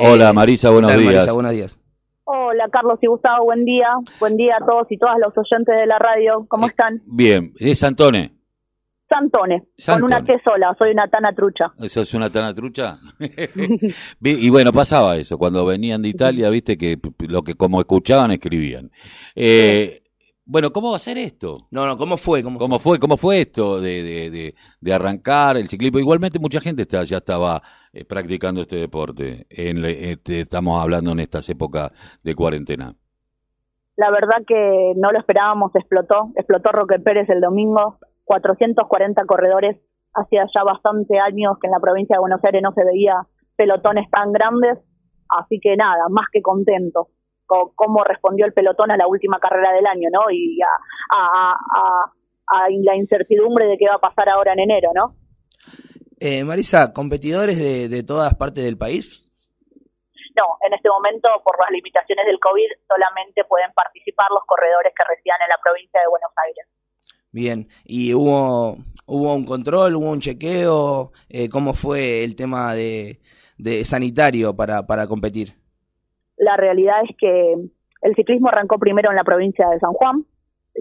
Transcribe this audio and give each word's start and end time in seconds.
Hola 0.00 0.32
Marisa, 0.32 0.70
buenos 0.70 0.92
días. 0.96 1.04
Marisa, 1.04 1.32
buenos 1.32 1.52
días. 1.52 1.80
Hola 2.24 2.68
Carlos 2.70 2.98
y 3.02 3.06
Gustavo, 3.06 3.44
buen 3.46 3.64
día. 3.64 3.88
Buen 4.20 4.36
día 4.36 4.56
a 4.60 4.64
todos 4.64 4.86
y 4.90 4.98
todas 4.98 5.16
los 5.18 5.32
oyentes 5.36 5.74
de 5.74 5.86
la 5.86 5.98
radio. 5.98 6.46
¿Cómo 6.48 6.66
Eh, 6.66 6.70
están? 6.70 7.02
Bien, 7.06 7.52
es 7.58 7.82
Antone. 7.82 8.34
Santone, 9.08 9.64
Santone. 9.78 10.00
con 10.02 10.04
una 10.04 10.24
T 10.24 10.40
sola, 10.44 10.76
soy 10.78 10.90
una 10.90 11.08
tana 11.08 11.32
trucha. 11.34 11.72
¿Eso 11.78 12.02
es 12.02 12.12
una 12.12 12.28
tana 12.28 12.52
trucha? 12.54 12.98
Y 14.22 14.50
bueno, 14.50 14.70
pasaba 14.72 15.16
eso. 15.16 15.38
Cuando 15.38 15.64
venían 15.64 16.02
de 16.02 16.08
Italia, 16.10 16.50
viste 16.50 16.76
que 16.76 16.98
lo 17.26 17.42
que 17.42 17.54
como 17.54 17.80
escuchaban, 17.80 18.30
escribían. 18.32 18.90
Eh, 19.34 20.02
bueno, 20.50 20.72
¿cómo 20.72 20.90
va 20.90 20.96
a 20.96 21.00
ser 21.00 21.18
esto? 21.18 21.58
No, 21.70 21.86
no, 21.86 21.96
¿cómo 21.98 22.16
fue? 22.16 22.42
¿Cómo, 22.42 22.58
¿Cómo 22.58 22.78
fue, 22.78 22.98
cómo 22.98 23.16
fue 23.18 23.42
esto 23.42 23.80
de, 23.80 24.02
de, 24.02 24.30
de, 24.30 24.54
de 24.80 24.94
arrancar 24.94 25.58
el 25.58 25.68
ciclismo? 25.68 25.98
Igualmente 25.98 26.38
mucha 26.38 26.58
gente 26.60 26.82
está, 26.82 27.04
ya 27.04 27.18
estaba 27.18 27.62
eh, 27.92 28.04
practicando 28.06 28.62
este 28.62 28.76
deporte. 28.76 29.46
En, 29.50 29.82
le- 29.82 30.12
este, 30.12 30.40
estamos 30.40 30.82
hablando 30.82 31.12
en 31.12 31.20
estas 31.20 31.48
épocas 31.50 31.92
de 32.22 32.34
cuarentena. 32.34 32.94
La 33.96 34.10
verdad 34.10 34.38
que 34.46 34.94
no 34.96 35.12
lo 35.12 35.18
esperábamos, 35.18 35.74
explotó. 35.74 36.30
Explotó 36.36 36.72
Roque 36.72 36.98
Pérez 36.98 37.28
el 37.28 37.40
domingo. 37.42 37.98
440 38.24 39.24
corredores. 39.26 39.76
Hacía 40.14 40.46
ya 40.54 40.62
bastante 40.64 41.18
años 41.18 41.56
que 41.60 41.66
en 41.66 41.72
la 41.72 41.80
provincia 41.80 42.16
de 42.16 42.20
Buenos 42.20 42.42
Aires 42.44 42.62
no 42.62 42.72
se 42.72 42.84
veía 42.84 43.14
pelotones 43.56 44.08
tan 44.10 44.32
grandes. 44.32 44.78
Así 45.28 45.60
que 45.60 45.76
nada, 45.76 46.08
más 46.08 46.26
que 46.32 46.40
contento 46.40 47.08
con 47.08 47.17
cómo 47.48 48.04
respondió 48.04 48.46
el 48.46 48.52
pelotón 48.52 48.90
a 48.90 48.96
la 48.96 49.06
última 49.08 49.40
carrera 49.40 49.72
del 49.72 49.86
año, 49.86 50.08
¿no? 50.12 50.30
Y 50.30 50.60
a, 50.62 50.68
a, 51.16 51.52
a- 51.52 52.12
a 52.50 52.68
la 52.70 52.96
incertidumbre 52.96 53.66
de 53.66 53.76
qué 53.76 53.86
va 53.88 53.96
a 53.96 54.00
pasar 54.00 54.28
ahora 54.28 54.52
en 54.54 54.60
enero, 54.60 54.90
¿no? 54.94 55.14
Eh, 56.20 56.44
Marisa, 56.44 56.92
competidores 56.94 57.58
de, 57.58 57.88
de 57.88 58.02
todas 58.02 58.34
partes 58.34 58.64
del 58.64 58.78
país. 58.78 59.22
No, 60.34 60.44
en 60.66 60.72
este 60.72 60.88
momento, 60.88 61.28
por 61.44 61.58
las 61.60 61.70
limitaciones 61.70 62.24
del 62.26 62.38
COVID, 62.40 62.68
solamente 62.86 63.44
pueden 63.44 63.72
participar 63.72 64.28
los 64.30 64.44
corredores 64.46 64.92
que 64.96 65.04
residan 65.08 65.42
en 65.42 65.48
la 65.50 65.58
provincia 65.62 66.00
de 66.00 66.08
Buenos 66.08 66.30
Aires. 66.46 66.66
Bien, 67.32 67.68
y 67.84 68.14
hubo 68.14 68.76
hubo 69.06 69.34
un 69.34 69.44
control, 69.44 69.96
hubo 69.96 70.10
un 70.10 70.20
chequeo, 70.20 71.12
eh, 71.28 71.48
¿cómo 71.48 71.74
fue 71.74 72.24
el 72.24 72.36
tema 72.36 72.74
de, 72.74 73.20
de 73.58 73.84
sanitario 73.84 74.54
para, 74.56 74.86
para 74.86 75.06
competir? 75.06 75.54
La 76.38 76.56
realidad 76.56 77.02
es 77.08 77.16
que 77.16 77.54
el 78.02 78.14
ciclismo 78.14 78.48
arrancó 78.48 78.78
primero 78.78 79.10
en 79.10 79.16
la 79.16 79.24
provincia 79.24 79.68
de 79.68 79.78
San 79.80 79.92
Juan, 79.92 80.24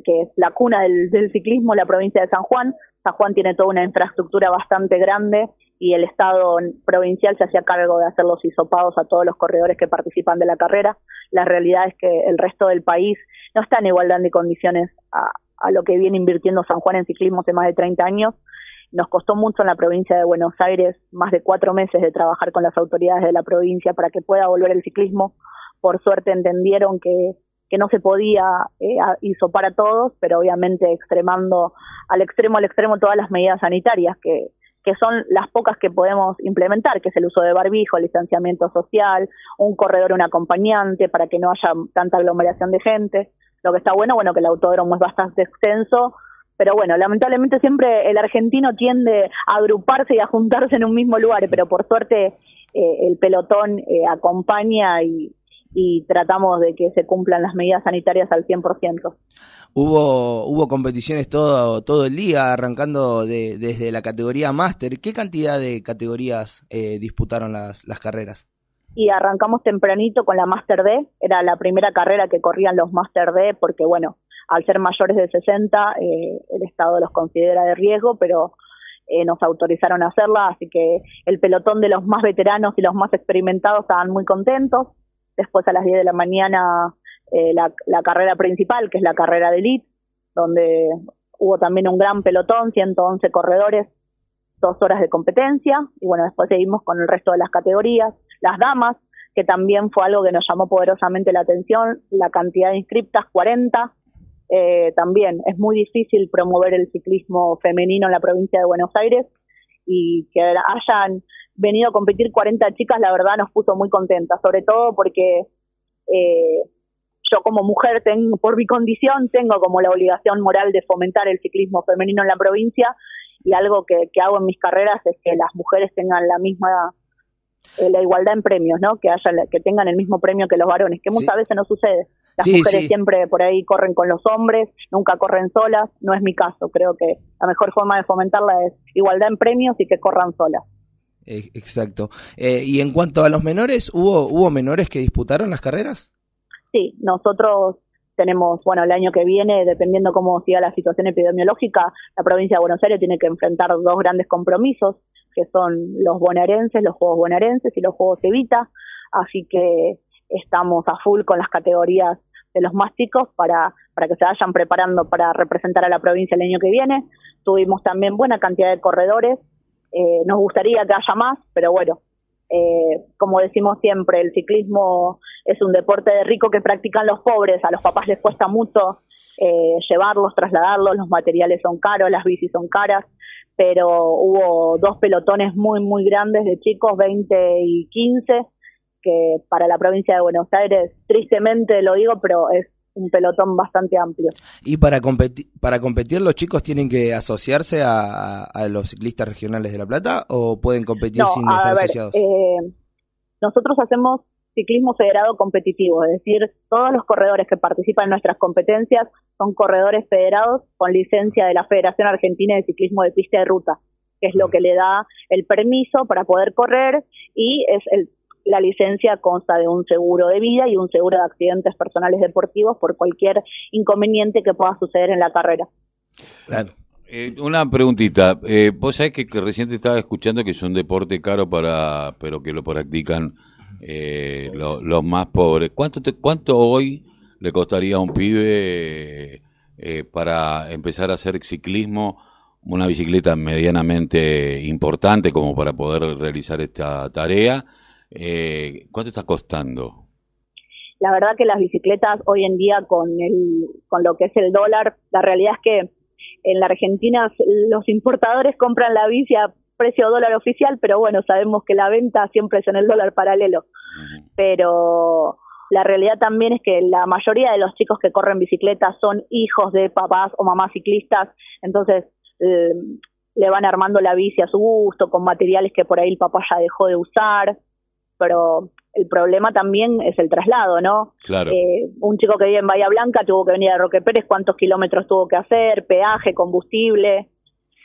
que 0.04 0.22
es 0.22 0.30
la 0.36 0.52
cuna 0.52 0.82
del, 0.84 1.10
del 1.10 1.32
ciclismo, 1.32 1.76
la 1.76 1.86
provincia 1.86 2.22
de 2.22 2.30
San 2.30 2.44
Juan. 2.44 2.76
San 3.04 3.14
Juan 3.14 3.34
tiene 3.34 3.56
toda 3.56 3.70
una 3.70 3.84
infraestructura 3.84 4.50
bastante 4.50 4.98
grande 4.98 5.48
y 5.80 5.94
el 5.94 6.04
Estado 6.04 6.58
provincial 6.86 7.38
se 7.38 7.44
hacía 7.44 7.62
cargo 7.62 8.00
de 8.00 8.08
hacer 8.08 8.26
los 8.26 8.44
hisopados 8.44 8.98
a 8.98 9.06
todos 9.06 9.26
los 9.26 9.36
corredores 9.36 9.78
que 9.78 9.88
participan 9.88 10.40
de 10.40 10.46
la 10.46 10.58
carrera. 10.58 10.98
La 11.32 11.46
realidad 11.46 11.88
es 11.88 11.96
que 11.98 12.22
el 12.28 12.38
resto 12.38 12.68
del 12.68 12.84
país 12.84 13.18
no 13.54 13.62
está 13.62 13.80
en 13.80 13.88
igualdad 13.88 14.20
de 14.20 14.32
condiciones 14.32 14.92
a, 15.12 15.32
lo 15.72 15.84
que 15.84 15.98
viene 15.98 16.18
invirtiendo 16.18 16.64
San 16.68 16.80
Juan 16.80 16.98
en 16.98 17.06
ciclismo 17.06 17.42
hace 17.42 17.54
más 17.54 17.68
de 17.68 17.74
30 17.74 18.04
años. 18.04 18.36
Nos 18.92 19.08
costó 19.10 19.36
mucho 19.36 19.64
en 19.64 19.68
la 19.68 19.76
provincia 19.76 20.18
de 20.18 20.24
Buenos 20.24 20.54
Aires 20.60 20.96
más 21.12 21.32
de 21.32 21.42
cuatro 21.42 21.74
meses 21.74 22.02
de 22.02 22.12
trabajar 22.12 22.52
con 22.52 22.64
las 22.64 22.78
autoridades 22.78 23.24
de 23.24 23.34
la 23.34 23.44
provincia 23.44 23.94
para 23.94 24.10
que 24.10 24.22
pueda 24.22 24.48
volver 24.48 24.72
el 24.72 24.84
ciclismo. 24.84 25.36
Por 25.82 26.02
suerte 26.02 26.32
entendieron 26.32 27.00
que, 27.00 27.34
que 27.70 27.78
no 27.78 27.88
se 27.90 28.00
podía 28.00 28.44
eh, 28.80 28.98
hisopar 29.22 29.66
a 29.66 29.74
todos, 29.74 30.14
pero 30.20 30.40
obviamente 30.40 30.92
extremando 30.92 31.74
al 32.10 32.22
extremo 32.22 32.58
al 32.58 32.66
extremo 32.66 32.98
todas 32.98 33.18
las 33.18 33.30
medidas 33.30 33.60
sanitarias 33.60 34.18
que, 34.22 34.52
que 34.88 34.96
son 34.96 35.26
las 35.30 35.50
pocas 35.52 35.78
que 35.78 35.90
podemos 35.90 36.38
implementar, 36.40 37.02
que 37.02 37.10
es 37.10 37.18
el 37.18 37.26
uso 37.26 37.42
de 37.42 37.52
barbijo, 37.52 37.98
el 37.98 38.04
distanciamiento 38.04 38.70
social, 38.70 39.28
un 39.58 39.76
corredor, 39.76 40.14
un 40.14 40.22
acompañante 40.22 41.10
para 41.10 41.28
que 41.28 41.40
no 41.40 41.52
haya 41.52 41.74
tanta 41.94 42.16
aglomeración 42.16 42.72
de 42.72 42.80
gente. 42.80 43.32
Lo 43.64 43.74
que 43.74 43.80
está 43.80 43.92
bueno, 43.92 44.16
bueno, 44.16 44.34
que 44.34 44.40
el 44.40 44.46
autódromo 44.46 44.96
es 44.96 45.02
bastante 45.02 45.42
extenso, 45.42 46.16
pero 46.58 46.74
bueno, 46.76 46.98
lamentablemente 46.98 47.60
siempre 47.60 48.10
el 48.10 48.18
argentino 48.18 48.76
tiende 48.76 49.30
a 49.48 49.56
agruparse 49.58 50.16
y 50.16 50.20
a 50.20 50.28
juntarse 50.28 50.76
en 50.76 50.84
un 50.86 50.94
mismo 50.96 51.18
lugar, 51.20 51.48
pero 51.50 51.68
por 51.68 51.88
suerte 51.88 52.34
eh, 52.74 53.08
el 53.08 53.18
pelotón 53.18 53.80
eh, 53.80 54.06
acompaña 54.10 55.02
y, 55.04 55.34
y 55.74 56.04
tratamos 56.08 56.60
de 56.60 56.76
que 56.76 56.92
se 56.92 57.06
cumplan 57.06 57.42
las 57.44 57.54
medidas 57.56 57.84
sanitarias 57.84 58.32
al 58.32 58.46
100%. 58.46 59.16
Hubo 59.74 60.46
hubo 60.46 60.68
competiciones 60.68 61.30
todo 61.30 61.82
todo 61.84 62.06
el 62.08 62.16
día, 62.16 62.52
arrancando 62.54 63.26
de- 63.26 63.58
desde 63.60 63.92
la 63.92 64.02
categoría 64.02 64.52
máster. 64.52 65.00
¿Qué 65.00 65.14
cantidad 65.14 65.60
de 65.60 65.84
categorías 65.84 66.66
eh, 66.70 66.98
disputaron 67.00 67.54
las, 67.54 67.88
las 67.88 68.00
carreras? 68.00 68.48
y 69.00 69.10
arrancamos 69.10 69.62
tempranito 69.62 70.26
con 70.26 70.38
la 70.38 70.48
Master 70.48 70.82
D, 70.82 71.06
era 71.20 71.44
la 71.44 71.58
primera 71.58 71.92
carrera 71.92 72.30
que 72.30 72.42
corrían 72.42 72.76
los 72.76 72.92
Master 72.92 73.32
D 73.32 73.54
porque 73.60 73.86
bueno, 73.86 74.18
al 74.48 74.66
ser 74.66 74.80
mayores 74.80 75.18
de 75.18 75.28
60 75.28 75.96
eh, 76.02 76.42
el 76.50 76.64
Estado 76.64 77.00
los 77.00 77.12
considera 77.12 77.64
de 77.64 77.76
riesgo, 77.76 78.18
pero 78.18 78.54
eh, 79.08 79.26
nos 79.26 79.42
autorizaron 79.42 80.04
a 80.04 80.08
hacerla, 80.08 80.48
así 80.48 80.70
que 80.70 81.02
el 81.26 81.40
pelotón 81.40 81.82
de 81.82 81.90
los 81.90 82.06
más 82.06 82.22
veteranos 82.22 82.74
y 82.78 82.82
los 82.82 82.94
más 82.94 83.14
experimentados 83.14 83.82
estaban 83.82 84.10
muy 84.10 84.26
contentos. 84.26 84.88
Después 85.36 85.68
a 85.68 85.74
las 85.74 85.86
10 85.86 85.98
de 85.98 86.04
la 86.04 86.14
mañana 86.14 86.94
eh, 87.32 87.54
la, 87.54 87.74
la 87.86 88.02
carrera 88.02 88.36
principal, 88.36 88.90
que 88.90 88.98
es 88.98 89.04
la 89.04 89.14
carrera 89.14 89.52
de 89.52 89.60
elite, 89.60 89.88
donde 90.36 90.90
hubo 91.40 91.58
también 91.58 91.88
un 91.88 91.98
gran 91.98 92.24
pelotón, 92.24 92.72
111 92.72 93.32
corredores, 93.32 93.88
dos 94.60 94.78
horas 94.82 95.00
de 95.00 95.10
competencia, 95.10 95.88
y 96.00 96.06
bueno, 96.06 96.24
después 96.24 96.50
seguimos 96.50 96.84
con 96.84 97.00
el 97.00 97.08
resto 97.08 97.32
de 97.32 97.38
las 97.38 97.50
categorías. 97.50 98.14
Las 98.42 98.58
damas, 98.60 98.98
que 99.36 99.44
también 99.44 99.92
fue 99.92 100.06
algo 100.06 100.24
que 100.24 100.32
nos 100.32 100.46
llamó 100.50 100.68
poderosamente 100.68 101.32
la 101.32 101.42
atención, 101.42 102.02
la 102.10 102.30
cantidad 102.30 102.72
de 102.72 102.78
inscriptas, 102.78 103.26
40. 103.32 103.94
Eh, 104.50 104.94
también 104.96 105.42
es 105.46 105.58
muy 105.58 105.76
difícil 105.78 106.30
promover 106.32 106.74
el 106.74 106.90
ciclismo 106.92 107.58
femenino 107.62 108.08
en 108.08 108.14
la 108.14 108.20
provincia 108.20 108.60
de 108.60 108.66
Buenos 108.66 108.92
Aires 108.96 109.26
y 109.86 110.30
que 110.34 110.42
hayan 110.42 111.22
venido 111.56 111.90
a 111.90 111.92
competir 111.92 112.32
40 112.32 112.74
chicas, 112.76 113.00
la 113.00 113.12
verdad 113.12 113.38
nos 113.38 113.52
puso 113.52 113.76
muy 113.76 113.90
contentas, 113.90 114.40
sobre 114.42 114.62
todo 114.62 114.94
porque 114.96 115.42
eh, 116.08 116.62
yo 117.30 117.42
como 117.44 117.64
mujer, 117.64 118.02
tengo, 118.04 118.38
por 118.38 118.56
mi 118.56 118.66
condición, 118.66 119.30
tengo 119.30 119.60
como 119.60 119.82
la 119.82 119.90
obligación 119.90 120.40
moral 120.42 120.72
de 120.72 120.82
fomentar 120.84 121.28
el 121.28 121.40
ciclismo 121.40 121.84
femenino 121.84 122.22
en 122.22 122.30
la 122.30 122.38
provincia 122.38 122.96
y 123.44 123.54
algo 123.54 123.84
que, 123.86 124.10
que 124.14 124.22
hago 124.22 124.38
en 124.38 124.46
mis 124.46 124.60
carreras 124.60 125.02
es 125.06 125.18
que 125.24 125.32
las 125.36 125.54
mujeres 125.56 125.92
tengan 125.94 126.28
la 126.28 126.38
misma 126.40 126.94
eh, 127.80 127.90
la 127.90 128.02
igualdad 128.02 128.34
en 128.34 128.44
premios, 128.44 128.80
¿no? 128.80 128.98
Que 128.98 129.10
haya 129.10 129.32
que 129.52 129.60
tengan 129.60 129.88
el 129.90 129.98
mismo 129.98 130.20
premio 130.20 130.48
que 130.48 130.58
los 130.58 130.68
varones, 130.68 131.02
que 131.04 131.10
muchas 131.12 131.34
Sí. 131.36 131.40
veces 131.40 131.56
no 131.56 131.66
sucede. 131.66 132.08
Las 132.38 132.46
Sí, 132.46 132.58
mujeres 132.60 132.82
sí. 132.82 132.88
siempre 132.88 133.28
por 133.28 133.42
ahí 133.42 133.64
corren 133.66 133.94
con 133.94 134.08
los 134.08 134.22
hombres, 134.26 134.70
nunca 134.92 135.18
corren 135.18 135.50
solas, 135.52 135.90
no 136.02 136.14
es 136.14 136.22
mi 136.22 136.36
caso. 136.36 136.70
Creo 136.70 136.96
que 136.96 137.16
la 137.42 137.48
mejor 137.48 137.74
forma 137.74 137.98
de 137.98 138.04
fomentarla 138.04 138.54
es 138.68 138.74
igualdad 138.94 139.30
en 139.30 139.38
premios 139.38 139.76
y 139.80 139.88
que 139.88 140.00
corran 140.00 140.34
solas. 140.38 140.64
Eh, 141.26 141.50
exacto. 141.56 142.10
Eh, 142.38 142.64
y 142.66 142.80
en 142.80 142.94
cuanto 142.94 143.24
a 143.24 143.30
los 143.30 143.44
menores, 143.44 143.92
¿hubo, 143.94 144.28
¿hubo 144.28 144.50
menores 144.52 144.88
que 144.88 145.00
disputaron 145.00 145.50
las 145.50 145.62
carreras? 145.62 146.14
Sí, 146.72 146.96
nosotros 147.02 147.78
tenemos, 148.16 148.62
bueno, 148.64 148.84
el 148.84 148.92
año 148.92 149.12
que 149.12 149.26
viene, 149.26 149.66
dependiendo 149.66 150.12
cómo 150.14 150.42
siga 150.46 150.62
la 150.62 150.74
situación 150.74 151.08
epidemiológica, 151.08 151.92
la 152.16 152.24
provincia 152.24 152.58
de 152.58 152.62
Buenos 152.62 152.84
Aires 152.84 153.00
tiene 153.00 153.18
que 153.18 153.28
enfrentar 153.28 153.70
dos 153.70 153.98
grandes 154.00 154.28
compromisos, 154.28 154.96
que 155.36 155.46
son 155.52 155.76
los 156.04 156.20
bonaerenses, 156.20 156.82
los 156.84 156.96
Juegos 156.96 157.18
bonaerenses 157.18 157.76
y 157.76 157.82
los 157.82 157.94
Juegos 157.96 158.20
Evita, 158.24 158.70
así 159.12 159.48
que 159.50 160.00
estamos 160.30 160.84
a 160.88 160.98
full 161.04 161.24
con 161.24 161.38
las 161.38 161.48
categorías 161.50 162.18
de 162.58 162.62
los 162.62 162.74
más 162.74 162.94
chicos 162.96 163.30
para, 163.36 163.74
para 163.94 164.08
que 164.08 164.16
se 164.16 164.26
vayan 164.26 164.52
preparando 164.52 165.10
para 165.10 165.32
representar 165.34 165.86
a 165.86 165.90
la 165.90 166.00
provincia 166.00 166.36
el 166.36 166.42
año 166.42 166.60
que 166.60 166.70
viene. 166.70 167.04
Tuvimos 167.44 167.84
también 167.84 168.18
buena 168.18 168.40
cantidad 168.40 168.70
de 168.70 168.82
corredores, 168.82 169.40
eh, 169.92 170.22
nos 170.26 170.38
gustaría 170.40 170.86
que 170.86 170.94
haya 170.94 171.16
más, 171.16 171.40
pero 171.54 171.72
bueno, 171.72 172.00
eh, 172.50 173.06
como 173.18 173.40
decimos 173.40 173.80
siempre, 173.80 174.22
el 174.22 174.32
ciclismo 174.32 175.20
es 175.46 175.62
un 175.62 175.72
deporte 175.72 176.12
de 176.12 176.24
rico 176.24 176.50
que 176.50 176.62
practican 176.62 177.06
los 177.06 177.20
pobres, 177.22 177.64
a 177.64 177.72
los 177.72 177.82
papás 177.82 178.08
les 178.08 178.20
cuesta 178.20 178.48
mucho 178.48 179.00
eh, 179.38 179.78
llevarlos, 179.90 180.34
trasladarlos, 180.36 180.98
los 180.98 181.08
materiales 181.10 181.62
son 181.62 181.80
caros, 181.80 182.10
las 182.10 182.24
bicis 182.24 182.52
son 182.52 182.68
caras, 182.68 183.06
pero 183.56 183.88
hubo 183.88 184.78
dos 184.78 184.98
pelotones 184.98 185.56
muy, 185.56 185.80
muy 185.82 186.06
grandes 186.06 186.46
de 186.46 186.60
chicos, 186.60 186.96
20 186.98 187.62
y 187.62 187.88
15, 187.90 188.46
que 189.08 189.38
para 189.48 189.68
la 189.68 189.78
provincia 189.78 190.16
de 190.16 190.22
Buenos 190.22 190.48
Aires, 190.52 190.92
tristemente 191.08 191.82
lo 191.82 191.94
digo, 191.94 192.20
pero 192.22 192.50
es 192.52 192.68
un 192.94 193.10
pelotón 193.10 193.56
bastante 193.56 193.98
amplio. 193.98 194.32
Y 194.66 194.76
para 194.78 195.00
competir, 195.00 195.46
para 195.62 195.80
competir 195.80 196.20
los 196.20 196.36
chicos 196.36 196.62
tienen 196.62 196.90
que 196.90 197.14
asociarse 197.14 197.82
a, 197.86 198.44
los 198.70 198.90
ciclistas 198.90 199.28
regionales 199.30 199.72
de 199.72 199.78
La 199.78 199.86
Plata 199.86 200.26
o 200.28 200.60
pueden 200.60 200.84
competir 200.84 201.22
No, 201.22 201.28
sin 201.28 201.48
a 201.48 201.56
estar 201.56 201.76
ver, 201.76 201.84
asociados. 201.86 202.16
eh, 202.16 202.74
nosotros 203.42 203.78
hacemos 203.80 204.22
ciclismo 204.56 204.96
federado 204.96 205.38
competitivo, 205.38 206.04
es 206.04 206.12
decir, 206.14 206.52
todos 206.68 206.92
los 206.92 207.06
corredores 207.06 207.48
que 207.48 207.56
participan 207.56 208.06
en 208.06 208.10
nuestras 208.10 208.38
competencias 208.38 209.08
son 209.38 209.54
corredores 209.54 210.06
federados 210.10 210.64
con 210.76 210.92
licencia 210.92 211.46
de 211.46 211.54
la 211.54 211.66
Federación 211.66 212.08
Argentina 212.08 212.56
de 212.56 212.64
Ciclismo 212.64 213.04
de 213.04 213.12
Pista 213.12 213.38
de 213.38 213.46
Ruta, 213.46 213.80
que 214.20 214.28
es 214.28 214.36
lo 214.36 214.50
que 214.50 214.60
le 214.60 214.74
da 214.74 215.06
el 215.30 215.46
permiso 215.46 216.06
para 216.08 216.24
poder 216.24 216.56
correr 216.56 217.06
y 217.36 217.68
es 217.70 217.84
el, 217.92 218.10
la 218.48 218.60
licencia 218.60 219.18
consta 219.18 219.58
de 219.58 219.68
un 219.68 219.86
seguro 219.86 220.28
de 220.28 220.40
vida 220.40 220.68
y 220.68 220.76
un 220.78 220.90
seguro 220.90 221.18
de 221.18 221.24
accidentes 221.24 221.76
personales 221.76 222.20
deportivos 222.20 222.78
por 222.80 222.96
cualquier 222.98 223.44
inconveniente 223.72 224.44
que 224.44 224.54
pueda 224.54 224.78
suceder 224.80 225.10
en 225.10 225.20
la 225.20 225.32
carrera. 225.32 225.68
Claro. 226.48 226.70
Eh, 227.10 227.36
una 227.40 227.70
preguntita, 227.70 228.38
eh, 228.46 228.72
vos 228.76 228.98
sabés 228.98 229.14
que, 229.14 229.26
recién 229.40 229.72
estaba 229.72 229.98
escuchando 229.98 230.44
que 230.44 230.52
es 230.52 230.62
un 230.62 230.74
deporte 230.74 231.22
caro 231.22 231.50
para, 231.50 232.16
pero 232.20 232.42
que 232.42 232.52
lo 232.52 232.64
practican 232.64 233.34
eh, 233.80 234.52
los 234.54 235.04
más 235.04 235.28
pobres. 235.28 235.72
¿Cuánto, 235.74 236.02
¿Cuánto 236.20 236.58
hoy 236.58 237.06
le 237.40 237.52
costaría 237.52 237.96
a 237.96 238.00
un 238.00 238.14
pibe 238.14 239.42
eh, 239.78 240.04
para 240.12 240.72
empezar 240.72 241.12
a 241.12 241.14
hacer 241.14 241.40
ciclismo 241.44 242.22
una 242.64 242.88
bicicleta 242.88 243.36
medianamente 243.36 244.62
importante 244.64 245.32
como 245.32 245.56
para 245.56 245.74
poder 245.74 246.18
realizar 246.18 246.60
esta 246.62 247.10
tarea? 247.12 247.64
Eh, 248.12 248.88
¿Cuánto 248.92 249.10
está 249.10 249.24
costando? 249.24 250.08
La 251.00 251.12
verdad 251.12 251.36
que 251.38 251.46
las 251.46 251.60
bicicletas 251.60 252.22
hoy 252.26 252.46
en 252.46 252.58
día 252.58 252.84
con, 252.88 253.10
el, 253.20 253.66
con 253.88 254.04
lo 254.04 254.16
que 254.16 254.26
es 254.26 254.32
el 254.36 254.52
dólar, 254.52 254.96
la 255.12 255.22
realidad 255.22 255.54
es 255.56 255.62
que 255.62 255.98
en 256.44 256.60
la 256.60 256.68
Argentina 256.68 257.32
los 257.70 257.88
importadores 257.88 258.56
compran 258.58 258.94
la 258.94 259.08
bici 259.08 259.36
a 259.36 259.54
precio 259.78 260.10
dólar 260.10 260.34
oficial, 260.34 260.80
pero 260.82 260.98
bueno, 260.98 261.22
sabemos 261.22 261.64
que 261.66 261.76
la 261.76 261.90
venta 261.90 262.28
siempre 262.30 262.60
es 262.60 262.68
en 262.68 262.78
el 262.78 262.88
dólar 262.88 263.14
paralelo. 263.14 263.66
Pero 264.36 265.38
la 265.70 265.84
realidad 265.84 266.18
también 266.20 266.54
es 266.54 266.62
que 266.64 266.82
la 266.82 267.06
mayoría 267.06 267.52
de 267.52 267.60
los 267.60 267.74
chicos 267.76 268.00
que 268.00 268.12
corren 268.12 268.40
bicicletas 268.40 268.96
son 269.00 269.24
hijos 269.30 269.74
de 269.74 269.90
papás 269.90 270.32
o 270.38 270.44
mamás 270.44 270.72
ciclistas, 270.72 271.30
entonces 271.62 272.06
eh, 272.40 272.74
le 273.36 273.50
van 273.50 273.66
armando 273.66 274.00
la 274.00 274.16
bici 274.16 274.42
a 274.42 274.48
su 274.48 274.58
gusto, 274.58 275.10
con 275.10 275.24
materiales 275.24 275.72
que 275.76 275.86
por 275.86 276.00
ahí 276.00 276.10
el 276.10 276.18
papá 276.18 276.40
ya 276.50 276.58
dejó 276.58 276.88
de 276.88 276.96
usar 276.96 277.58
pero 278.18 278.72
el 278.94 279.08
problema 279.08 279.52
también 279.52 280.02
es 280.02 280.18
el 280.18 280.30
traslado, 280.30 280.82
¿no? 280.82 281.14
Claro. 281.24 281.52
Eh, 281.52 281.90
un 282.00 282.18
chico 282.18 282.38
que 282.38 282.46
vive 282.46 282.60
en 282.60 282.68
Bahía 282.68 282.90
Blanca 282.90 283.24
tuvo 283.26 283.46
que 283.46 283.52
venir 283.54 283.70
a 283.70 283.78
Roque 283.78 284.02
Pérez, 284.02 284.26
cuántos 284.28 284.56
kilómetros 284.56 285.08
tuvo 285.08 285.28
que 285.28 285.36
hacer, 285.36 285.86
peaje, 285.86 286.34
combustible, 286.34 287.30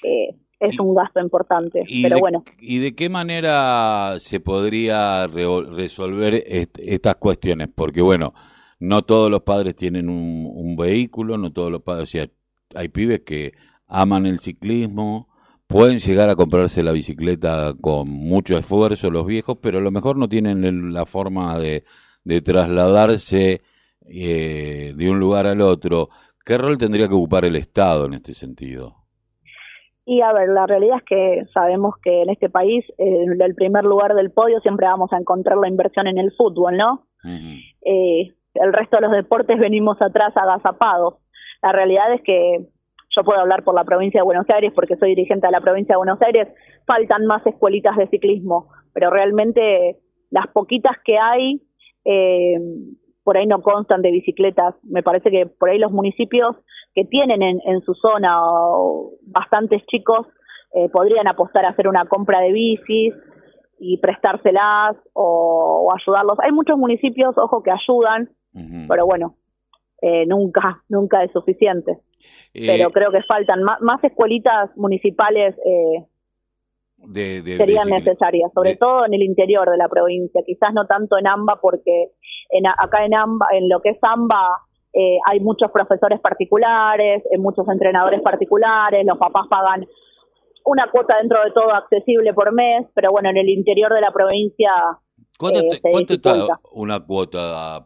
eh, 0.03 0.37
es 0.59 0.79
un 0.79 0.95
gasto 0.95 1.21
importante, 1.21 1.85
pero 2.03 2.19
bueno. 2.21 2.45
¿Y 2.61 2.79
de 2.79 2.95
qué 2.95 3.09
manera 3.09 4.15
se 4.19 4.39
podría 4.39 5.27
resolver 5.27 6.35
estas 6.47 7.17
cuestiones? 7.17 7.69
Porque 7.75 8.01
bueno, 8.01 8.33
no 8.79 9.03
todos 9.03 9.29
los 9.29 9.43
padres 9.43 9.75
tienen 9.75 10.09
un, 10.09 10.49
un 10.55 10.77
vehículo, 10.77 11.37
no 11.37 11.53
todos 11.53 11.71
los 11.71 11.83
padres, 11.83 12.09
o 12.09 12.13
sea, 12.13 12.27
hay 12.77 12.89
pibes 12.89 13.23
que 13.23 13.53
aman 13.89 14.25
el 14.25 14.39
ciclismo, 14.39 15.32
pueden 15.73 15.99
llegar 15.99 16.29
a 16.29 16.37
comprarse 16.37 16.83
la 16.83 16.93
bicicleta 16.93 17.73
con 17.81 18.09
mucho 18.11 18.57
esfuerzo 18.57 19.11
los 19.11 19.27
viejos, 19.27 19.57
pero 19.61 19.79
a 19.79 19.81
lo 19.81 19.91
mejor 19.91 20.19
no 20.19 20.29
tienen 20.29 20.93
la 20.93 21.07
forma 21.07 21.59
de, 21.59 21.83
trasladarse 22.43 23.63
eh, 24.07 24.93
de 24.95 25.11
un 25.11 25.19
lugar 25.19 25.47
al 25.47 25.63
otro. 25.63 26.11
¿Qué 26.45 26.59
rol 26.59 26.77
tendría 26.77 27.09
que 27.09 27.15
ocupar 27.15 27.47
el 27.47 27.57
Estado 27.57 28.05
en 28.05 28.15
este 28.15 28.35
sentido? 28.35 28.97
Y 30.05 30.21
a 30.21 30.33
ver, 30.33 30.51
la 30.51 30.67
realidad 30.67 30.99
es 30.99 31.05
que 31.05 31.45
sabemos 31.55 31.95
que 32.03 32.23
en 32.23 32.31
este 32.31 32.51
país, 32.51 32.85
en 32.99 33.41
el 33.41 33.55
primer 33.55 33.85
lugar 33.85 34.15
del 34.15 34.31
podio, 34.31 34.61
siempre 34.61 34.87
vamos 34.87 35.11
a 35.13 35.17
encontrar 35.17 35.57
la 35.57 35.69
inversión 35.69 36.07
en 36.07 36.19
el 36.19 36.33
fútbol, 36.33 36.77
¿no? 36.77 37.07
Eh, 37.25 38.35
el 38.55 38.73
resto 38.73 38.97
de 38.97 39.03
los 39.03 39.13
deportes 39.13 39.59
venimos 39.59 40.03
atrás 40.03 40.37
agazapados. 40.37 41.15
La 41.63 41.73
realidad 41.73 42.13
es 42.13 42.21
que 42.23 42.67
yo 43.15 43.25
puedo 43.25 43.41
hablar 43.41 43.63
por 43.65 43.75
la 43.75 43.85
provincia 43.85 44.21
de 44.21 44.25
Buenos 44.25 44.49
Aires 44.49 44.73
porque 44.75 44.97
soy 44.97 45.11
dirigente 45.11 45.47
de 45.47 45.53
la 45.53 45.61
provincia 45.61 45.95
de 45.95 45.99
Buenos 45.99 46.21
Aires, 46.23 46.49
faltan 46.87 47.27
más 47.27 47.47
escuelitas 47.47 47.97
de 47.97 48.09
ciclismo, 48.09 48.69
pero 48.93 49.11
realmente 49.11 49.99
las 50.31 50.49
poquitas 50.49 50.97
que 51.05 51.19
hay, 51.19 51.63
eh, 52.05 52.59
por 53.23 53.37
ahí 53.37 53.47
no 53.47 53.61
constan 53.63 54.03
de 54.03 54.11
bicicletas. 54.11 54.75
Me 54.83 55.03
parece 55.03 55.31
que 55.31 55.47
por 55.47 55.69
ahí 55.69 55.79
los 55.79 55.93
municipios 55.93 56.57
que 56.95 57.05
tienen 57.05 57.43
en, 57.43 57.81
su 57.83 57.95
zona 57.95 58.41
bastantes 59.23 59.85
chicos 59.87 60.27
eh, 60.75 60.89
podrían 60.91 61.29
apostar 61.29 61.65
a 61.65 61.71
hacer 61.71 61.89
una 61.89 62.07
compra 62.07 62.41
de 62.41 62.53
bicis 62.53 63.15
y 63.79 63.99
prestárselas 63.99 64.97
o, 65.13 65.93
ayudarlos. 65.95 66.39
Hay 66.41 66.53
muchos 66.53 66.79
municipios, 66.79 67.37
ojo, 67.37 67.63
que 67.63 67.71
ayudan, 67.71 68.31
pero 68.89 69.07
bueno, 69.07 69.35
eh, 70.03 70.27
nunca, 70.27 70.83
nunca 70.89 71.23
es 71.23 71.31
suficiente. 71.33 71.99
Eh, 72.53 72.67
pero 72.67 72.91
creo 72.91 73.11
que 73.13 73.23
faltan 73.23 73.63
más, 73.63 73.81
más 73.81 74.03
escuelitas 74.03 74.77
municipales 74.77 75.55
eh, 75.65 76.05
serían 77.57 77.89
necesarias, 77.89 78.51
sobre 78.53 78.77
todo 78.77 79.07
en 79.07 79.15
el 79.15 79.23
interior 79.23 79.71
de 79.71 79.77
la 79.77 79.89
provincia, 79.89 80.43
quizás 80.45 80.75
no 80.75 80.87
tanto 80.87 81.17
en 81.19 81.27
AMBA, 81.27 81.61
porque 81.61 82.11
en, 82.51 82.67
acá 82.67 83.05
en 83.05 83.15
AMBA, 83.15 83.47
en 83.53 83.69
lo 83.69 83.81
que 83.81 83.91
es 83.91 83.99
AMBA, 84.03 84.59
eh, 84.93 85.19
hay 85.31 85.41
muchos 85.41 85.71
profesores 85.71 86.21
particulares, 86.21 87.23
muchos 87.39 87.67
entrenadores 87.69 88.21
particulares, 88.23 89.07
los 89.07 89.19
papás 89.19 89.47
pagan 89.49 89.87
una 90.65 90.91
cuota 90.91 91.17
dentro 91.17 91.43
de 91.45 91.51
todo 91.53 91.73
accesible 91.73 92.35
por 92.35 92.53
mes, 92.53 92.87
pero 92.95 93.11
bueno, 93.11 93.31
en 93.31 93.37
el 93.37 93.49
interior 93.49 93.93
de 93.93 94.01
la 94.01 94.13
provincia 94.13 94.71
¿Cuánto, 95.81 96.15
está 96.15 96.47
una 96.73 97.01
cuota 97.01 97.83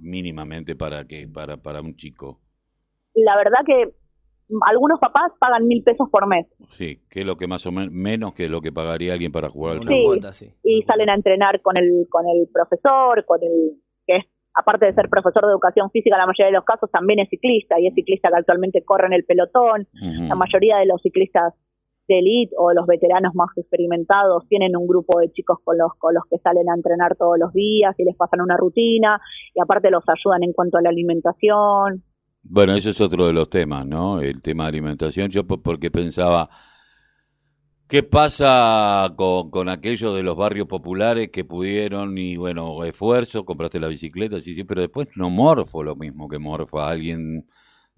mínimamente 0.00 0.76
para 0.76 1.06
que 1.06 1.26
para, 1.26 1.56
para 1.56 1.80
un 1.80 1.96
chico? 1.96 2.40
La 3.14 3.36
verdad 3.36 3.60
que 3.66 3.94
algunos 4.66 4.98
papás 4.98 5.32
pagan 5.38 5.66
mil 5.66 5.82
pesos 5.82 6.08
por 6.10 6.26
mes. 6.26 6.46
Sí, 6.76 7.02
que 7.10 7.20
es 7.20 7.26
lo 7.26 7.36
que 7.36 7.46
más 7.46 7.66
o 7.66 7.72
menos, 7.72 7.92
menos 7.92 8.34
que 8.34 8.48
lo 8.48 8.60
que 8.60 8.72
pagaría 8.72 9.12
alguien 9.12 9.32
para 9.32 9.48
jugar. 9.48 9.78
Una 9.78 9.92
cuota, 10.04 10.32
sí. 10.32 10.52
Y 10.62 10.82
salen 10.82 11.10
a 11.10 11.14
entrenar 11.14 11.60
con 11.62 11.78
el, 11.78 12.06
con 12.10 12.26
el 12.28 12.48
profesor, 12.52 13.24
con 13.26 13.42
el, 13.42 13.80
que 14.06 14.16
es, 14.16 14.24
aparte 14.54 14.86
de 14.86 14.94
ser 14.94 15.08
profesor 15.08 15.44
de 15.44 15.52
educación 15.52 15.90
física, 15.90 16.16
la 16.16 16.26
mayoría 16.26 16.46
de 16.46 16.52
los 16.52 16.64
casos 16.64 16.90
también 16.90 17.20
es 17.20 17.28
ciclista, 17.28 17.78
y 17.78 17.86
es 17.86 17.94
ciclista 17.94 18.28
que 18.28 18.36
actualmente 18.36 18.84
corre 18.84 19.06
en 19.06 19.12
el 19.12 19.24
pelotón. 19.24 19.86
La 19.92 20.34
mayoría 20.34 20.78
de 20.78 20.86
los 20.86 21.02
ciclistas 21.02 21.54
de 22.08 22.18
elite 22.18 22.54
o 22.56 22.72
los 22.72 22.86
veteranos 22.86 23.34
más 23.34 23.50
experimentados 23.56 24.46
tienen 24.48 24.76
un 24.76 24.86
grupo 24.86 25.20
de 25.20 25.30
chicos 25.32 25.58
con 25.62 25.78
los, 25.78 25.92
con 25.98 26.14
los 26.14 26.24
que 26.30 26.38
salen 26.38 26.68
a 26.68 26.74
entrenar 26.74 27.16
todos 27.16 27.38
los 27.38 27.52
días 27.52 27.94
y 27.98 28.04
les 28.04 28.16
pasan 28.16 28.40
una 28.40 28.56
rutina, 28.56 29.20
y 29.54 29.60
aparte 29.60 29.90
los 29.90 30.02
ayudan 30.08 30.42
en 30.42 30.52
cuanto 30.52 30.78
a 30.78 30.82
la 30.82 30.88
alimentación. 30.88 32.02
Bueno, 32.42 32.74
eso 32.74 32.90
es 32.90 33.00
otro 33.00 33.26
de 33.26 33.32
los 33.32 33.50
temas, 33.50 33.86
¿no? 33.86 34.20
El 34.20 34.40
tema 34.40 34.64
de 34.64 34.68
alimentación. 34.68 35.28
Yo 35.28 35.46
porque 35.46 35.90
pensaba, 35.90 36.48
¿qué 37.88 38.02
pasa 38.02 39.14
con, 39.16 39.68
aquellos 39.68 40.16
de 40.16 40.22
los 40.22 40.36
barrios 40.36 40.66
populares 40.66 41.30
que 41.30 41.44
pudieron 41.44 42.16
y, 42.16 42.36
bueno, 42.36 42.84
esfuerzo, 42.84 43.44
compraste 43.44 43.80
la 43.80 43.88
bicicleta, 43.88 44.40
sí, 44.40 44.54
sí, 44.54 44.64
pero 44.64 44.80
después 44.80 45.08
no 45.16 45.28
morfo 45.28 45.82
lo 45.82 45.94
mismo 45.96 46.28
que 46.28 46.38
morfa 46.38 46.88
alguien 46.88 47.46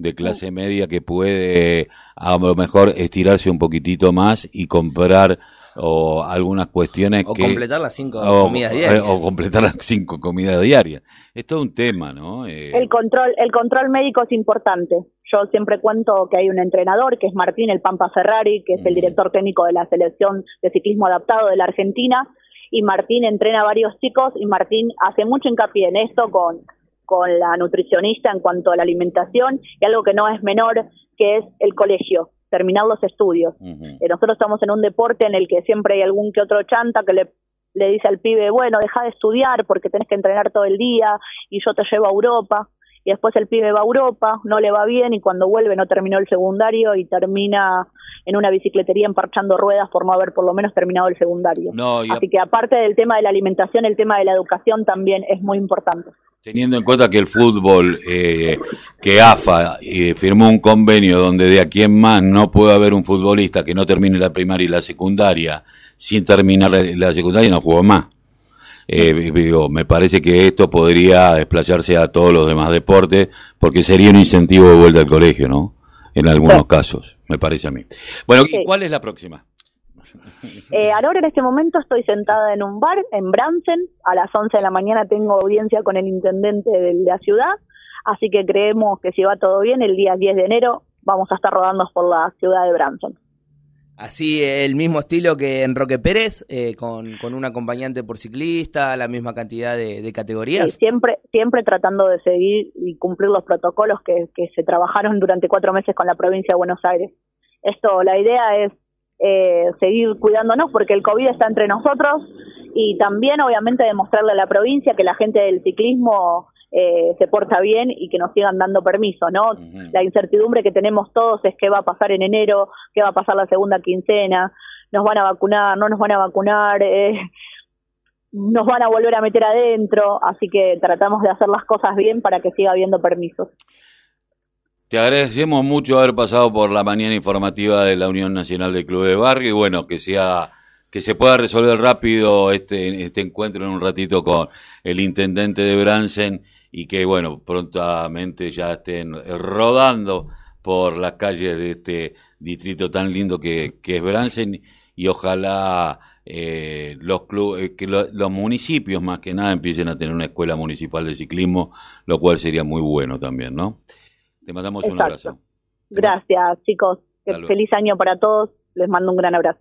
de 0.00 0.14
clase 0.14 0.50
media 0.50 0.88
que 0.88 1.00
puede 1.00 1.88
a 2.16 2.36
lo 2.38 2.54
mejor 2.54 2.92
estirarse 2.96 3.50
un 3.50 3.58
poquitito 3.58 4.12
más 4.12 4.48
y 4.52 4.66
comprar 4.66 5.38
o 5.76 6.22
algunas 6.24 6.68
cuestiones 6.68 7.24
o 7.26 7.34
que... 7.34 7.42
completar 7.42 7.80
las 7.80 7.94
cinco 7.94 8.20
comidas 8.20 8.72
diarias. 8.72 9.04
O 9.06 9.22
completar 9.22 9.62
las 9.62 9.76
cinco 9.80 10.18
comidas 10.18 10.60
diarias. 10.60 11.02
Es 11.34 11.46
todo 11.46 11.62
un 11.62 11.74
tema, 11.74 12.12
¿no? 12.12 12.46
Eh, 12.46 12.76
el, 12.76 12.88
control, 12.88 13.32
el 13.36 13.52
control 13.52 13.90
médico 13.90 14.22
es 14.22 14.32
importante. 14.32 14.96
Yo 15.32 15.46
siempre 15.50 15.80
cuento 15.80 16.28
que 16.30 16.38
hay 16.38 16.50
un 16.50 16.58
entrenador, 16.58 17.18
que 17.18 17.28
es 17.28 17.34
Martín 17.34 17.70
El 17.70 17.80
Pampa 17.80 18.10
Ferrari, 18.12 18.64
que 18.66 18.74
es 18.74 18.84
el 18.84 18.94
director 18.94 19.30
técnico 19.30 19.64
de 19.64 19.72
la 19.72 19.86
selección 19.86 20.44
de 20.60 20.70
ciclismo 20.70 21.06
adaptado 21.06 21.48
de 21.48 21.56
la 21.56 21.64
Argentina, 21.64 22.28
y 22.70 22.82
Martín 22.82 23.24
entrena 23.24 23.62
a 23.62 23.64
varios 23.64 23.98
chicos 24.00 24.32
y 24.36 24.46
Martín 24.46 24.90
hace 25.00 25.24
mucho 25.24 25.48
hincapié 25.48 25.88
en 25.88 25.96
esto 25.96 26.30
con, 26.30 26.60
con 27.10 27.40
la 27.40 27.56
nutricionista 27.56 28.30
en 28.30 28.38
cuanto 28.38 28.70
a 28.70 28.76
la 28.76 28.84
alimentación 28.84 29.58
y 29.80 29.84
algo 29.84 30.04
que 30.04 30.14
no 30.14 30.28
es 30.28 30.40
menor, 30.44 30.86
que 31.16 31.38
es 31.38 31.44
el 31.58 31.74
colegio 31.74 32.30
terminar 32.50 32.86
los 32.86 33.02
estudios. 33.02 33.54
Eh, 33.60 34.06
nosotros 34.08 34.34
estamos 34.34 34.62
en 34.62 34.70
un 34.70 34.80
deporte 34.80 35.26
en 35.26 35.34
el 35.34 35.48
que 35.48 35.62
siempre 35.62 35.94
hay 35.94 36.02
algún 36.02 36.32
que 36.32 36.40
otro 36.40 36.62
chanta 36.62 37.02
que 37.04 37.12
le, 37.12 37.32
le 37.74 37.88
dice 37.88 38.06
al 38.06 38.20
pibe, 38.20 38.50
bueno, 38.50 38.78
deja 38.80 39.02
de 39.02 39.08
estudiar 39.08 39.64
porque 39.66 39.90
tenés 39.90 40.06
que 40.08 40.14
entrenar 40.14 40.52
todo 40.52 40.64
el 40.64 40.78
día 40.78 41.18
y 41.48 41.58
yo 41.64 41.74
te 41.74 41.82
llevo 41.90 42.06
a 42.06 42.10
Europa. 42.10 42.68
Y 43.02 43.10
después 43.10 43.34
el 43.34 43.48
pibe 43.48 43.72
va 43.72 43.80
a 43.80 43.84
Europa, 43.84 44.40
no 44.44 44.60
le 44.60 44.70
va 44.70 44.84
bien 44.84 45.14
y 45.14 45.20
cuando 45.20 45.48
vuelve 45.48 45.74
no 45.74 45.86
terminó 45.86 46.18
el 46.18 46.28
secundario 46.28 46.94
y 46.94 47.06
termina 47.06 47.88
en 48.24 48.36
una 48.36 48.50
bicicletería 48.50 49.06
emparchando 49.06 49.56
ruedas 49.56 49.88
por 49.90 50.04
no 50.04 50.12
haber 50.12 50.32
por 50.32 50.44
lo 50.44 50.54
menos 50.54 50.74
terminado 50.74 51.08
el 51.08 51.16
secundario. 51.16 51.72
Así 52.12 52.28
que 52.28 52.38
aparte 52.38 52.76
del 52.76 52.94
tema 52.94 53.16
de 53.16 53.22
la 53.22 53.30
alimentación, 53.30 53.84
el 53.84 53.96
tema 53.96 54.18
de 54.18 54.26
la 54.26 54.32
educación 54.32 54.84
también 54.84 55.24
es 55.28 55.40
muy 55.40 55.58
importante. 55.58 56.10
Teniendo 56.42 56.78
en 56.78 56.84
cuenta 56.84 57.10
que 57.10 57.18
el 57.18 57.26
fútbol, 57.26 58.00
eh, 58.08 58.58
que 58.98 59.20
AFA 59.20 59.76
eh, 59.82 60.14
firmó 60.16 60.48
un 60.48 60.58
convenio 60.58 61.18
donde 61.18 61.44
de 61.44 61.60
aquí 61.60 61.82
en 61.82 62.00
más 62.00 62.22
no 62.22 62.50
puede 62.50 62.72
haber 62.72 62.94
un 62.94 63.04
futbolista 63.04 63.62
que 63.62 63.74
no 63.74 63.84
termine 63.84 64.18
la 64.18 64.32
primaria 64.32 64.64
y 64.64 64.68
la 64.68 64.80
secundaria, 64.80 65.62
sin 65.98 66.24
terminar 66.24 66.70
la, 66.70 67.12
secundaria 67.12 67.50
no 67.50 67.60
jugó 67.60 67.82
más. 67.82 68.06
Eh, 68.88 69.30
digo, 69.34 69.68
me 69.68 69.84
parece 69.84 70.22
que 70.22 70.46
esto 70.46 70.70
podría 70.70 71.34
desplayarse 71.34 71.98
a 71.98 72.08
todos 72.08 72.32
los 72.32 72.46
demás 72.46 72.70
deportes, 72.70 73.28
porque 73.58 73.82
sería 73.82 74.08
un 74.08 74.16
incentivo 74.16 74.70
de 74.70 74.76
vuelta 74.76 75.00
al 75.00 75.06
colegio, 75.08 75.46
¿no? 75.46 75.74
En 76.14 76.26
algunos 76.26 76.64
casos, 76.64 77.18
me 77.28 77.38
parece 77.38 77.68
a 77.68 77.70
mí. 77.70 77.84
Bueno, 78.26 78.44
¿y 78.50 78.64
cuál 78.64 78.82
es 78.82 78.90
la 78.90 79.02
próxima? 79.02 79.44
Eh, 80.72 80.92
ahora 80.92 81.18
en 81.18 81.24
este 81.24 81.42
momento 81.42 81.80
estoy 81.80 82.04
sentada 82.04 82.54
en 82.54 82.62
un 82.62 82.78
bar 82.78 82.96
en 83.12 83.30
Bransen. 83.30 83.80
A 84.04 84.14
las 84.14 84.32
11 84.32 84.56
de 84.56 84.62
la 84.62 84.70
mañana 84.70 85.04
tengo 85.06 85.40
audiencia 85.40 85.82
con 85.82 85.96
el 85.96 86.06
intendente 86.06 86.70
de 86.70 86.94
la 86.94 87.18
ciudad. 87.18 87.54
Así 88.04 88.30
que 88.30 88.46
creemos 88.46 89.00
que 89.00 89.10
si 89.12 89.22
va 89.22 89.36
todo 89.36 89.60
bien, 89.60 89.82
el 89.82 89.96
día 89.96 90.14
10 90.16 90.36
de 90.36 90.44
enero 90.44 90.84
vamos 91.02 91.30
a 91.32 91.34
estar 91.34 91.52
rodando 91.52 91.88
por 91.92 92.08
la 92.08 92.32
ciudad 92.38 92.64
de 92.66 92.72
Branson. 92.72 93.18
Así, 94.00 94.42
el 94.42 94.76
mismo 94.76 94.98
estilo 95.00 95.36
que 95.36 95.62
en 95.62 95.74
Roque 95.74 95.98
Pérez, 95.98 96.46
eh, 96.48 96.74
con, 96.74 97.18
con, 97.20 97.34
un 97.34 97.44
acompañante 97.44 98.02
por 98.02 98.16
ciclista, 98.16 98.96
la 98.96 99.08
misma 99.08 99.34
cantidad 99.34 99.76
de, 99.76 100.10
categorías. 100.14 100.72
siempre, 100.72 101.18
siempre 101.30 101.62
tratando 101.62 102.08
de 102.08 102.18
seguir 102.20 102.72
y 102.76 102.96
cumplir 102.96 103.28
los 103.28 103.44
protocolos 103.44 104.00
que, 104.02 104.30
que, 104.34 104.48
se 104.54 104.62
trabajaron 104.62 105.20
durante 105.20 105.48
cuatro 105.48 105.74
meses 105.74 105.94
con 105.94 106.06
la 106.06 106.14
provincia 106.14 106.54
de 106.54 106.56
Buenos 106.56 106.82
Aires. 106.82 107.10
Esto, 107.62 108.02
la 108.02 108.18
idea 108.18 108.64
es 108.64 108.72
eh, 109.22 109.66
seguir 109.78 110.16
cuidándonos 110.18 110.70
porque 110.72 110.94
el 110.94 111.02
COVID 111.02 111.28
está 111.28 111.46
entre 111.46 111.68
nosotros 111.68 112.22
y 112.74 112.96
también, 112.98 113.40
obviamente, 113.40 113.84
demostrarle 113.84 114.32
a 114.32 114.36
la 114.36 114.46
provincia 114.46 114.94
que 114.94 115.04
la 115.04 115.14
gente 115.14 115.40
del 115.40 115.62
ciclismo 115.62 116.48
eh, 116.72 117.16
se 117.18 117.26
porta 117.26 117.60
bien 117.60 117.90
y 117.90 118.08
que 118.08 118.18
nos 118.18 118.32
sigan 118.32 118.56
dando 118.56 118.82
permiso, 118.82 119.28
¿no? 119.30 119.54
La 119.92 120.04
incertidumbre 120.04 120.62
que 120.62 120.70
tenemos 120.70 121.12
todos 121.12 121.44
es 121.44 121.54
qué 121.58 121.68
va 121.68 121.78
a 121.78 121.82
pasar 121.82 122.12
en 122.12 122.22
enero, 122.22 122.68
qué 122.94 123.02
va 123.02 123.08
a 123.08 123.12
pasar 123.12 123.34
la 123.34 123.46
segunda 123.46 123.80
quincena, 123.80 124.52
nos 124.92 125.04
van 125.04 125.18
a 125.18 125.24
vacunar, 125.24 125.76
no 125.76 125.88
nos 125.88 125.98
van 125.98 126.12
a 126.12 126.18
vacunar, 126.18 126.82
eh, 126.82 127.20
nos 128.32 128.66
van 128.66 128.82
a 128.82 128.88
volver 128.88 129.14
a 129.16 129.20
meter 129.20 129.42
adentro, 129.42 130.22
así 130.24 130.48
que 130.48 130.78
tratamos 130.80 131.22
de 131.22 131.30
hacer 131.30 131.48
las 131.48 131.64
cosas 131.64 131.96
bien 131.96 132.22
para 132.22 132.40
que 132.40 132.52
siga 132.52 132.70
habiendo 132.70 133.02
permisos. 133.02 133.48
Te 134.90 134.98
agradecemos 134.98 135.62
mucho 135.62 136.00
haber 136.00 136.16
pasado 136.16 136.52
por 136.52 136.72
la 136.72 136.82
mañana 136.82 137.14
informativa 137.14 137.84
de 137.84 137.94
la 137.94 138.08
Unión 138.08 138.34
Nacional 138.34 138.72
de 138.72 138.84
Club 138.84 139.04
de 139.04 139.14
Barrio 139.14 139.50
y 139.50 139.52
bueno, 139.52 139.86
que 139.86 140.00
sea 140.00 140.50
que 140.90 141.00
se 141.00 141.14
pueda 141.14 141.36
resolver 141.36 141.78
rápido 141.78 142.50
este, 142.50 143.04
este 143.04 143.20
encuentro 143.20 143.64
en 143.64 143.70
un 143.70 143.80
ratito 143.80 144.24
con 144.24 144.48
el 144.82 144.98
intendente 144.98 145.62
de 145.62 145.80
Bransen 145.80 146.42
y 146.72 146.86
que, 146.86 147.04
bueno, 147.04 147.38
prontamente 147.38 148.50
ya 148.50 148.72
estén 148.72 149.14
rodando 149.38 150.26
por 150.60 150.96
las 150.96 151.12
calles 151.12 151.56
de 151.56 151.70
este 151.70 152.14
distrito 152.40 152.90
tan 152.90 153.12
lindo 153.12 153.38
que, 153.38 153.78
es 153.80 154.02
Bransen 154.02 154.60
y 154.96 155.06
ojalá 155.06 156.00
eh, 156.26 156.96
los 156.98 157.26
clubes, 157.28 157.74
que 157.78 157.86
los 157.86 158.30
municipios 158.32 159.00
más 159.00 159.20
que 159.20 159.34
nada 159.34 159.52
empiecen 159.52 159.86
a 159.86 159.96
tener 159.96 160.12
una 160.12 160.24
escuela 160.24 160.56
municipal 160.56 161.06
de 161.06 161.14
ciclismo, 161.14 161.72
lo 162.06 162.18
cual 162.18 162.40
sería 162.40 162.64
muy 162.64 162.82
bueno 162.82 163.20
también, 163.20 163.54
¿no? 163.54 163.78
Te 164.44 164.52
mandamos 164.52 164.84
un 164.84 165.00
abrazo. 165.00 165.38
Gracias, 165.90 166.62
chicos. 166.62 166.98
Feliz 167.24 167.72
año 167.72 167.96
para 167.96 168.18
todos. 168.18 168.50
Les 168.74 168.88
mando 168.88 169.10
un 169.10 169.16
gran 169.16 169.34
abrazo. 169.34 169.60